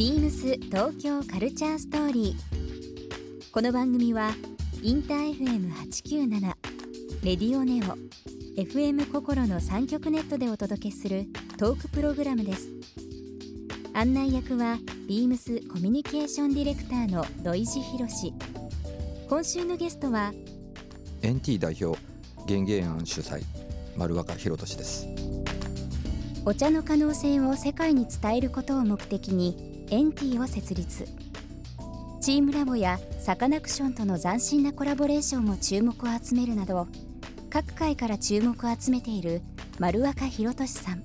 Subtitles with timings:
[0.00, 3.52] ビームス東京カルチャーストーリー。
[3.52, 4.30] この番組は
[4.82, 6.40] インター FM897
[7.22, 7.98] レディオネオ
[8.58, 11.26] FM 心の三極ネットでお届けする
[11.58, 12.70] トークプログラムです。
[13.92, 18.32] 案内役はビームスコミュニケーションディレクターの土井博志。
[19.28, 20.32] 今週のゲストは
[21.20, 22.00] NT 代表
[22.48, 23.42] 原芸案主催
[23.98, 25.06] 丸若博俊です
[26.46, 31.04] お茶の可能性を世界に伝えることを目的にエンティを設立。
[32.20, 36.86] チームラボやサカナクションとの斬新なコラボレーションも注目を集めるなど
[37.48, 39.42] 各界から注目を集めている
[39.80, 41.02] 丸若博俊さん。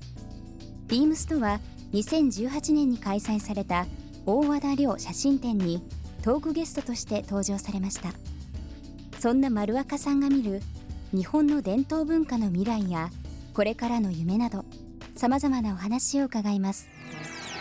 [0.86, 1.58] ビームスとは
[1.94, 3.86] 2018年に開催された
[4.24, 5.82] 大和田亮写真展に
[6.22, 8.10] トークゲストとして登場されました。
[9.18, 10.62] そんな丸若さんが見る
[11.12, 13.10] 日本の伝統文化の未来や
[13.52, 14.64] これからの夢など
[15.16, 16.88] さまざまなお話を伺います。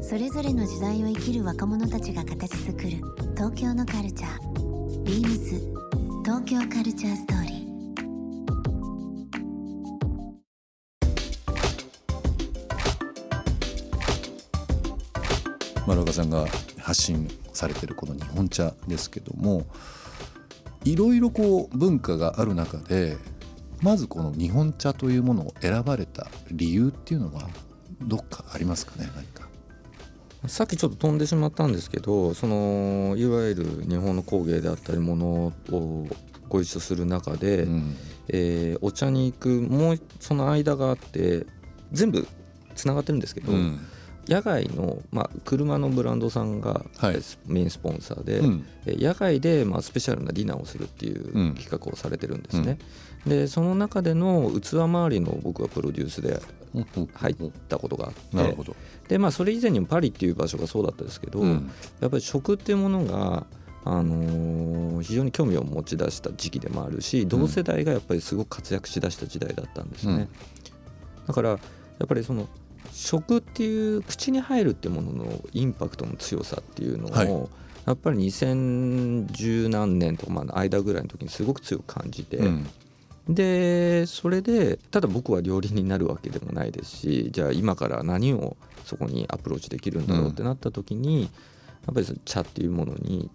[0.00, 2.90] それぞれの時代を生きる若者たちが形作る
[3.34, 5.02] 東京のカルチャー。
[5.04, 5.60] Beams
[6.24, 7.62] 東京カルチャーストーリー。
[15.86, 16.46] 丸岡さんが
[16.78, 19.66] 発信されてるこの日本茶ですけども
[20.84, 23.16] いろいろこう文化がある中で
[23.82, 27.48] まずこの日本茶というものを選ばれた理由っていうのは
[28.00, 29.41] どっかありますかね何か。
[30.46, 36.08] さっきちょっと飛んでしまったんですけどそのいわゆる日本の工芸であったりものを
[36.48, 37.96] ご一緒する中で、うん、
[38.28, 41.46] えー、お茶に行くもうその間があって
[41.92, 42.26] 全部
[42.74, 43.80] つながってるんですけど、うん、
[44.28, 46.84] 野外の、まあ、車のブランドさんが
[47.46, 52.78] メインスポンサーで、はいうん、野外で、まあ、スペシャルなディナーをするっていう企画をされてるんですね。
[53.26, 56.40] でその中での器周りの僕はプロデュースで
[57.14, 57.36] 入っ
[57.68, 58.56] たことがあって。
[59.08, 63.46] で、まあ、それ以前にもパリっていう場所がそうだったんですけど、うん、やっぱり食っていうものが
[63.84, 70.28] あのー、非常に興味を持ち出した時期でもあるし同世代がやっぱりすごく活躍しだした時代だったんですね、うん、
[71.26, 71.56] だからや
[72.04, 72.48] っぱりその
[72.92, 77.28] 食っていう口に入るっていうもののインパクトの強さっていうのを、はい、
[77.86, 82.66] やっぱり2010何年とかまあ間ぐらいの時にすごく強く感じて、うん、
[83.34, 91.28] でそれでただ僕は料理になるわけでもないですしじゃあ今から何をそこにアプローチできるんだろうってなった時に、うん、や
[91.92, 93.30] っぱり茶っていうものに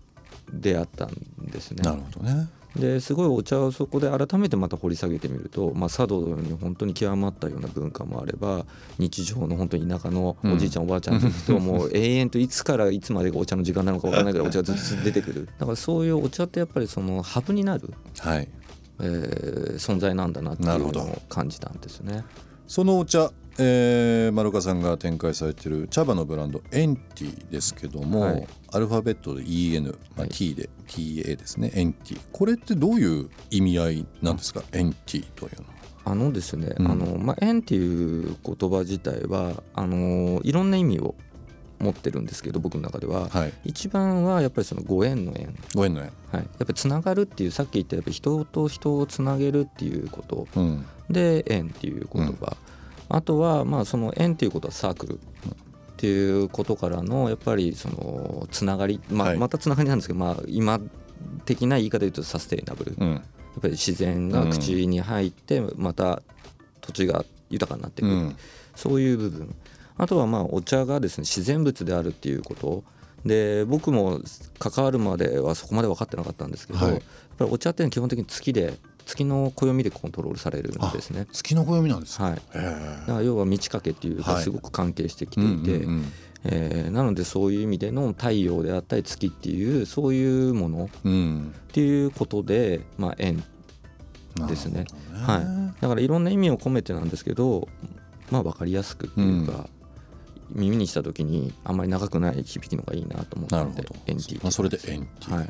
[0.52, 1.84] 出会ったんですね。
[1.84, 2.50] なるほどね。
[2.76, 8.66] ですごいお茶をそこで改めてまた掘り下げてみると、まあ、茶道のように本当に極まったような文化もあれば
[9.00, 15.50] 日常の本当に田舎のおじいちゃん、おばあちゃんと行くと もう永遠といつからいつまでがお茶の時間なのか分からないぐらいお茶がずっと出てくる。
[15.58, 18.48] だからそういうお茶ってやっぱりそのハブになる、はい
[19.00, 22.24] えー、存在なんだなっていうのを感じたんですね。
[22.68, 32.20] そのお茶、えー、丸岡さんが展開されている茶葉のブランドエンティですけども、はい、アルファベットで EN、まあ、T で、TA ですねエンティ。
[32.32, 34.64] これってどういう意味合いなんですか？
[34.74, 35.74] エンティというのは。
[36.06, 41.16] あのですね、うん、あのまあ、縁っていう言葉自体はあのいろんな意味を
[41.80, 45.56] 持ってるんですけど僕の中では、はい、一番はやっぱりそのご縁の縁。
[45.76, 52.58] ご縁の縁、はい、やっぱりつながるっていうさっき言ったやっぱ人と人をつなげるっていうこと、うん、で縁っていう言葉、
[53.10, 55.20] うん、あとはまあその縁っていうことはサークルっ
[55.98, 60.80] ていうことからのやっぱりそのつながり、まあ、またつながりなんですけど、まあ、今
[61.46, 63.22] 的な言い方で言うとサステイナブル、うん、やっ
[63.62, 66.22] ぱり自然が口に入ってまた
[66.82, 68.36] 土地が豊かになっていく、
[68.76, 69.56] そういう部分
[69.98, 72.84] あとはまあお茶がですね自然物であるっていうこと。
[73.26, 74.22] で僕も
[74.60, 77.02] 関わるまではそこまで分かってなかったんですけど、はい、やっ
[77.38, 81.28] ぱりお茶って基本的に月で月の暦でコントロールされるんですね。
[81.32, 82.36] 月の暦なんですはい。
[82.36, 85.88] だから要は満ち欠けっていうかすごく関係してきていて、
[86.44, 93.44] えー、なのでそういう意味での太陽であったり月っていうそういうものっていうことで、まあ縁
[94.48, 95.82] ですね、ね、はい。
[95.82, 97.70] だからいろんな意味を込めてなんですけど、
[98.30, 99.70] まあ分かりやすくっていうか。
[100.52, 103.96] 耳にした時にあんまり長くない響きのがいいなと思ってなるほど。
[104.08, 105.50] エンティ、まあ、それでエンティ、はい、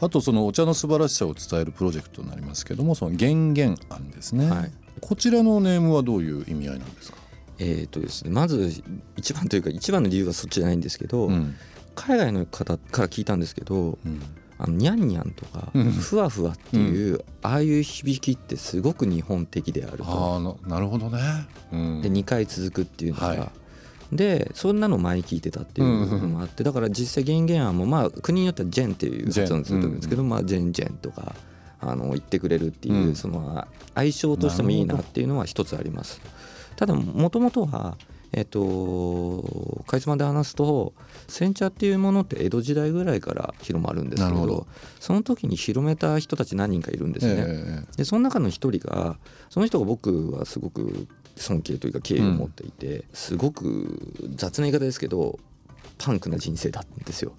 [0.00, 7.18] あとそのお茶の素晴らしさを伝えるプロジェクトになりますけどもその減言案ですね、はい、こちらのネームはどういう意味合いなんですか？
[7.58, 8.82] えーとですね、まず
[9.16, 11.54] 一番というか一番の理由はそっちじゃないんですけど、うん、
[11.94, 14.20] 海外の方から聞いたんですけど、うん、
[14.58, 15.90] あのニャンニャンとかうん。
[15.90, 20.04] ふわふわっていう、ああいう響きってすごく日本的であると。
[20.04, 21.18] ああななるほどね、
[21.72, 23.50] うん、で2回続くっていうのが、はい
[24.12, 31.34] でそんなの前聞いてたっていうのもあってだから実際弦源案もまあ国によってはジェンっていう発音すると思うんですけど、まあ、ジェンジェンとか
[31.80, 33.14] あの言ってくれるっていう、うん。
[33.16, 36.20] その相性としてもいいなっていうのは一つあります。
[36.76, 37.96] ただもともとは
[38.32, 40.92] えっとかいつまで話すと
[41.26, 44.66] 煎茶っていうものって江戸時代ぐらいから広まるんですけど
[45.00, 47.44] その時に広めた人たち何人かいるんですね。
[47.46, 47.82] え。
[47.96, 49.16] でその中の一人が
[49.48, 55.38] その人が僕はすごく尊敬というか敬意を持っていて、すごく雑な言い方ですけど
[55.98, 57.32] パンクな人生だったんですよ。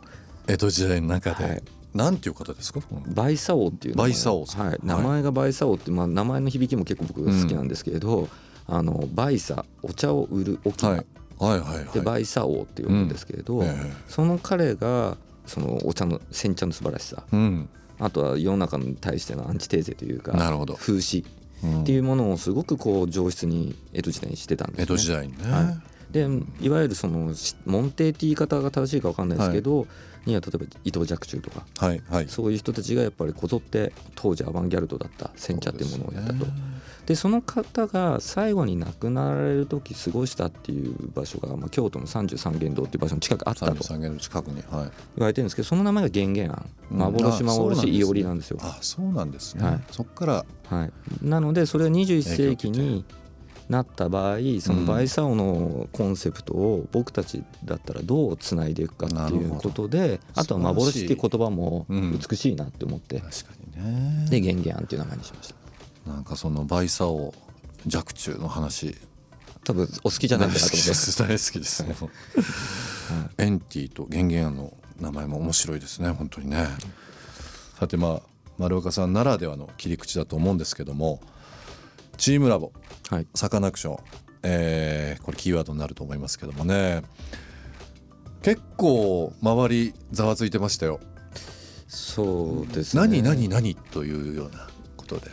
[0.48, 1.64] え江戸時代の中で、はい。
[1.94, 2.80] なんていう方ですか？
[3.08, 8.30] バイサオっていうバイサオはい、名前がバイサオって、まあ、名前の響きも結構僕好きなんですけれど、
[8.68, 11.06] あのバイサお茶を売る沖縄、はい。
[11.40, 11.86] はいはいはい。
[11.94, 13.94] でバイサオって呼ぶんですけれど、ええ。
[14.08, 17.24] その彼がそのお茶の煎茶の素晴らしさ。
[17.32, 17.70] うん。
[18.00, 20.76] あとは世の中に対してのアンチテーゼというかなるほど。
[20.76, 21.20] 風刺。
[21.20, 21.26] うん
[21.82, 25.82] っていうものをすごくこう上質に江戸時代にしてたんです、ね、江戸時代にね、は
[26.12, 26.28] で
[26.62, 29.88] いわゆるそのし門弟って言い方が正しいか分かんないですけど、
[30.28, 32.28] には例えば伊藤若冲とかはいはい。
[32.28, 36.46] そういう人たちがやっぱりこぞって当時アバンギャルドだった煎茶っていうものをやったと。
[37.06, 43.68] でその方が最後に亡くなられる時過ごしたっていう場所が、まあ、京都の三十三間堂っていう場所の近くあったと。
[43.68, 44.64] 三十三軒の近くにはい。
[44.70, 44.90] 言
[45.20, 46.70] われてるんですけどその名前が源元庵。
[46.92, 46.98] うん。
[46.98, 48.58] 幻幻いおりなんですよ。
[48.62, 49.82] あそうなんですね、はい。
[49.92, 50.46] そっから。
[50.66, 53.06] はい、なのでそれが21世紀に
[53.70, 64.30] なった場合そのバイサオのコンセプトを僕たちだったらどうつないでいくかっていうことであとは幻っていう言葉もうん美しいなって思って、確かにね。
[64.30, 65.54] で源元庵っていう名前にしまし
[66.06, 66.12] た。
[66.12, 67.34] なんかそのバイサオ
[67.94, 68.96] 若冲の話。
[69.66, 70.88] 多分お好きじゃないかなと思って。
[70.88, 71.86] 大好きです大好きです、
[73.38, 76.68] エンティと源元庵の名前も面白いですね本当にね。
[77.78, 78.22] さてまあ
[78.58, 81.20] 丸岡さんならではの切り口だと思うんですけども
[82.18, 82.72] チームラボ。
[83.10, 83.28] はい。
[83.36, 83.98] サカナクション、
[84.44, 87.04] えーこれキーワードになると思いますけどもね。
[88.42, 91.00] 結構周りざわついてましたよ。
[91.88, 93.02] そうですね。
[93.02, 95.32] 何何何というようなことで。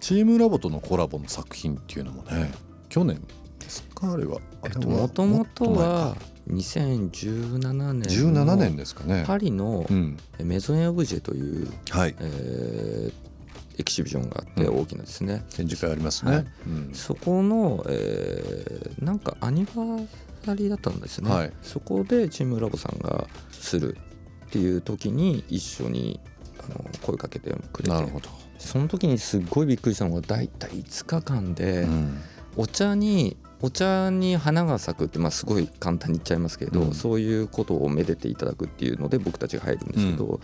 [0.00, 2.52] チームラボとのコラボの作品っていうのもね
[2.88, 3.20] 去年
[3.58, 4.12] ですか？
[4.12, 4.38] あれは。
[4.86, 6.16] もともとは
[6.48, 9.24] 2017年17年のですかね。
[9.26, 12.14] パリのうん、メゾン・エ・オブジェという、はい。
[12.20, 13.27] えーエ
[13.88, 14.80] キシビジョンがあってうん。
[14.80, 16.32] 大きなですね、展示会ありますね。
[16.32, 16.46] はい。
[16.66, 16.94] うん。
[16.94, 20.06] そこの、えーなんかアニバー
[20.44, 21.52] サリーだったんですね、はい。
[21.62, 23.96] そこでチームラボさんがする
[24.46, 26.20] っていう時に一緒に
[26.58, 27.90] あの声かけてくれて。
[27.90, 28.28] なるほど。
[28.58, 32.18] その時にすっごいびっくりしたのが大体5日間でうん。
[32.56, 36.92] お茶にお茶に花が咲くって、まあ、すごい簡単に言っちゃいますけど、うん。
[36.92, 40.40] そういうことをめでていただくっていうので僕たちが入るんですけど、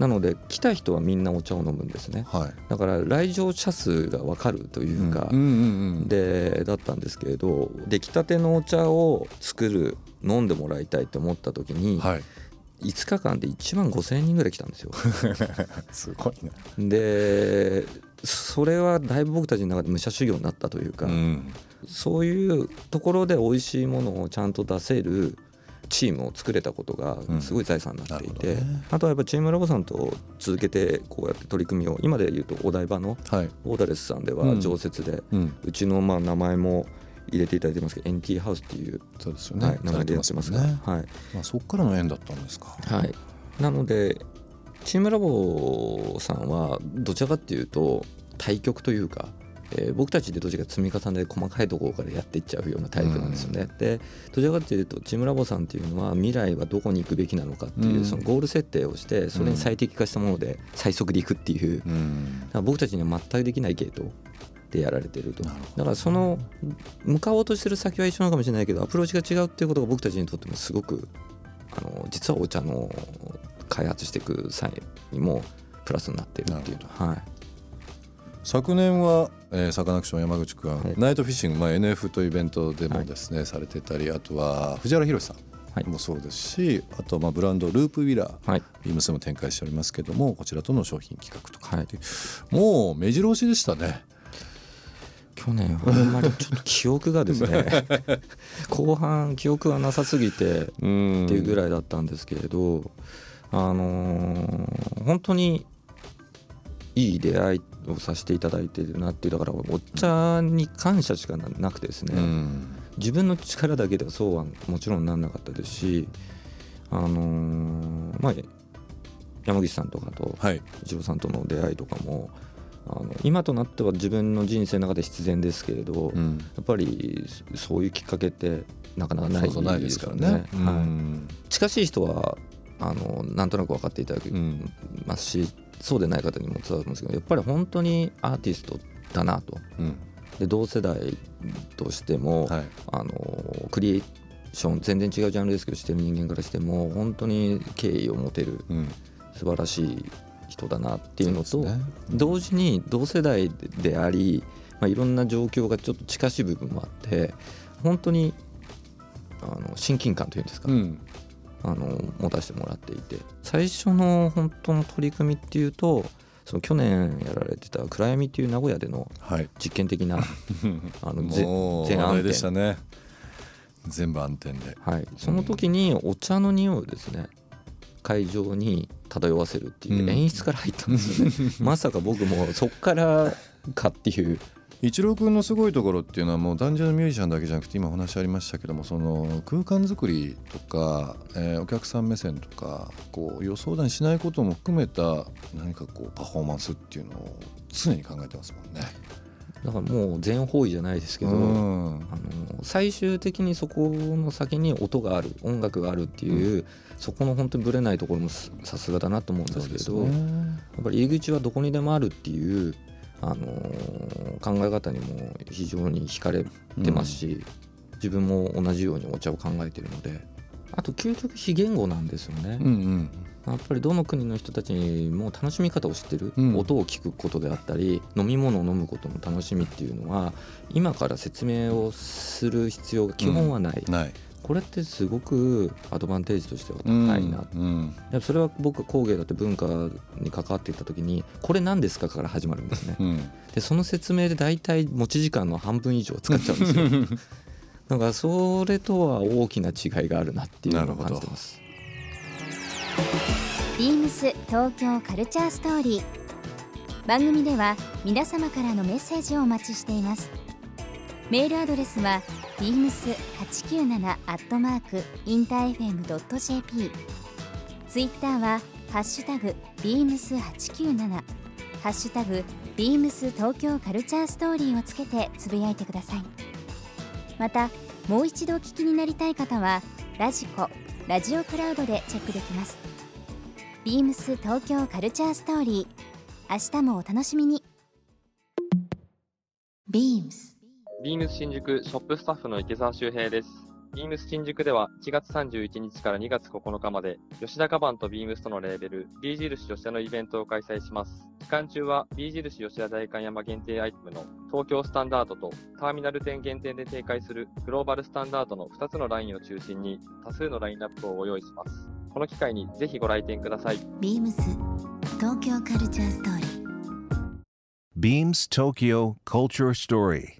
[0.00, 2.52] なので来た人はみんなお茶を飲むんですねはい。
[2.70, 5.28] だから来場者数が分かるというか、
[6.08, 12.22] でだったんですけれど出来たてのお茶を作る飲んでもらいたいと思った時に、はい。
[12.80, 14.90] 5日間で1万5,000人ぐらい来たんですよ。
[15.92, 16.50] すごいね。
[16.88, 17.84] で
[18.24, 21.52] それはだいぶ僕たちの中で武者修行になったというか、うん
[21.86, 25.38] そういうところで美味しいものをちゃんと出せる
[25.88, 33.50] チームを作れたことがすごい財産になっていて、うんねあとはやっぱチームラボさんと続けてこうやって取り組みを今で言うとお台場のはい。
[33.64, 35.22] オーダレスさんではうん常設で、
[35.64, 36.86] うちのまあ名前も
[37.28, 39.66] 入れていただいてますけど NT ハウスっていう、そうですよね。
[39.66, 40.80] はい、名前でやってますが、ね。
[40.84, 42.76] はいまあそこからの縁だったんですか。
[42.82, 43.14] はい、
[43.60, 44.20] なので
[44.84, 48.04] チームラボさんはどちらかっていうと
[48.38, 49.28] 対局というか、
[49.72, 53.68] えー僕たちでどっちか積み重ねで細かいところからやっていっちゃうようなタイプなんですよね。
[53.78, 54.00] で
[54.32, 58.04] どちらかというとチームラボさんっていうのは未来はどこに行くべきなのかっていう、うん。
[58.04, 61.82] そのゴール設定をしてそれに最適化したもので最速でいくっていう、
[62.62, 64.10] 僕たちには全くできない系統
[64.70, 65.42] でやられてると。
[65.42, 66.38] だからその
[67.04, 71.08] 向かおうとしてる先は一緒なのかもしれないけどアプローチが違うっていうことが僕たちにとってもすごく
[71.76, 72.90] あの実はお茶の
[73.68, 74.72] 開発していく際
[75.12, 75.42] にも
[75.84, 76.78] プラスになってるっていう。
[76.98, 77.22] なはい
[78.42, 80.94] 昨年は、えーサカナクション山口君、はい。
[80.96, 85.34] ナイトフィッシング、まあ、NF というイベントでもですね、されてたりあとは藤原宏さ
[85.74, 85.84] はい。
[85.84, 88.62] んもそうですし、あとはまあブランドループウィラーはい。
[88.84, 91.86] ビームスでも展開しておりますけどもこちらとの商品企画とかはい。
[92.50, 94.02] もう目白押しでしたね。
[95.34, 97.64] 去年はあんまりちょっと記憶がですね
[98.68, 102.90] 後半記憶がなさすぎてっていうぐい、らいだったんですけれど、
[103.50, 105.64] あのー本当に
[106.94, 116.08] いい出会いをさせていただいてるなっていうだからお茶に感謝しかななくてですね、うん自分の力だけではそうはもちろんなんなかったですし、
[116.90, 118.34] あのーまあ、
[119.46, 120.60] 山口さんとかとはい。
[120.82, 122.28] 一郎さんとの出会いとかも
[122.86, 126.38] あの今となっては自分の人生の中で必然ですけれど、やうん。
[126.60, 128.64] っぱりそういうきっかけって
[128.96, 130.26] なかなかないそうそうないですからね。
[130.52, 130.74] はい。
[130.74, 131.26] ん。
[131.48, 132.36] 近しい人は
[132.80, 134.70] あのなんとなく分かっていただけうん。
[135.06, 135.48] ますし、
[135.80, 138.78] そうでない方にも伝わるんですけどやっぱり本当にアーティスト
[139.12, 139.58] だなと。
[139.78, 139.96] うん。
[140.38, 141.16] で同世代
[141.76, 142.64] としても、はい。
[142.92, 144.02] あのクリエー
[144.52, 148.88] ション全然違うジャンルですけどしてる人間からしても本当に敬意を持てるうん。
[149.34, 150.04] 素晴らしい
[150.48, 151.84] 人だなっていうのとそうですね。
[152.10, 154.42] 同時に同世代であり、
[154.80, 157.32] まあ、いろんな状況がちょっと近しい部分もあって
[157.82, 158.34] 本当に
[159.40, 160.98] あの親近感というんですか、うん
[161.62, 166.04] あの持たせてもらっていて最初の本当の取り組みっていうと
[166.44, 169.48] その去年やられてた暗闇っていう名古屋でのはい。
[169.58, 170.18] 実験的な
[171.02, 172.78] あのぜもう全暗話題でした転、ね。
[173.86, 174.76] 全部暗転で。
[174.80, 177.28] はい、その時にお茶の匂いをですね
[178.02, 183.34] 会場に漂わせるっていう演出から入ったんですよね、 まさか僕もそっから
[183.74, 184.38] かっていう
[184.82, 197.36] 一郎君のすごいところっていうのはもう男女のミュージシャンだけじゃなくて今お話ありましたけどもその空間作りとか、えーお客さん目線とかこう予想だにしないことも含めた何かこうパフォーマンスっていうのを
[197.68, 198.80] 常に考えてますもんね。
[199.64, 201.96] だからもう全方位じゃないですけど、うん。
[202.10, 206.64] あの最終的にそこの先に音がある音楽があるっていう、
[206.96, 210.12] そこの本当にぶれないところもささすがだなと思うんですけど、やっ
[210.82, 212.74] ぱり入り口はどこにでもあるっていう、
[213.22, 213.46] あの
[214.40, 216.44] 考え方にも非常に惹かれ
[216.82, 217.44] てますし、
[217.96, 220.26] 自分も同じようにお茶を考えてるので
[220.72, 223.10] あと究極非言語なんですよね、うんうん。
[223.46, 224.72] やっぱりどの国の人たち
[225.12, 226.56] も楽しみ方を知ってる、うん。
[226.56, 230.32] 音を聞くことであったり飲み物を飲むことの楽しみっていうのは
[230.70, 234.12] 今から説明をする必要が基本はない、ない
[234.50, 239.66] これってすごくアドバンテージとしては高いな、うんやっぱそれは僕は工芸だって文化
[240.18, 242.96] に関わっていった時にこれ何ですかから始まるんですね。
[242.98, 243.30] うん。
[243.54, 247.18] でその説明で大体持ち時間の半分以上使っちゃうんですよ。
[247.86, 251.60] だからそれとは大きな違いがあるなっていうのを感じてます。
[253.78, 256.04] ビームス東京カルチャーストーリー。
[257.06, 260.28] 番組では皆様からのメッセージをお待ちしています
[261.30, 262.22] メールアドレスは
[262.58, 266.90] beams897 アットマークインター FM.jp
[267.88, 268.60] ツイッターは
[268.90, 271.22] ハッシュタグ beams897 ハ
[271.84, 272.44] ッシュタグ
[272.76, 276.22] beams 東京カルチャーストーリーをつけてつぶやいてください。
[277.38, 277.70] また
[278.08, 279.82] もう一度お聞きになりたい方は
[280.18, 280.68] ラジコ
[281.06, 282.76] ラジオクラウドでチェックできます。
[283.84, 286.10] ビームス東京カルチャーストーリー。
[286.50, 287.62] 明日もお楽しみに。
[289.88, 290.49] ビームス。
[291.02, 293.48] ビームス新宿ショップスタッフの池澤修平です。
[293.94, 301.26] ビームス新宿では1月31日から2月9日まで、吉田カバンとビームスとのレーベル、B 印吉田のイベントを開催します。
[301.38, 311.88] 期間中は B 印吉田代官山限定アイテムの東京スタンダードとターミナル店限定で展開するグローバルスタンダードの2つのラインを中心に多数のラインナップをご用意します。
[312.12, 313.78] この機会にぜひご来店ください。
[314.02, 314.42] ビームス
[315.18, 316.60] 東京カルチャーストーリー
[317.98, 320.39] Beams Tokyo Culture Story.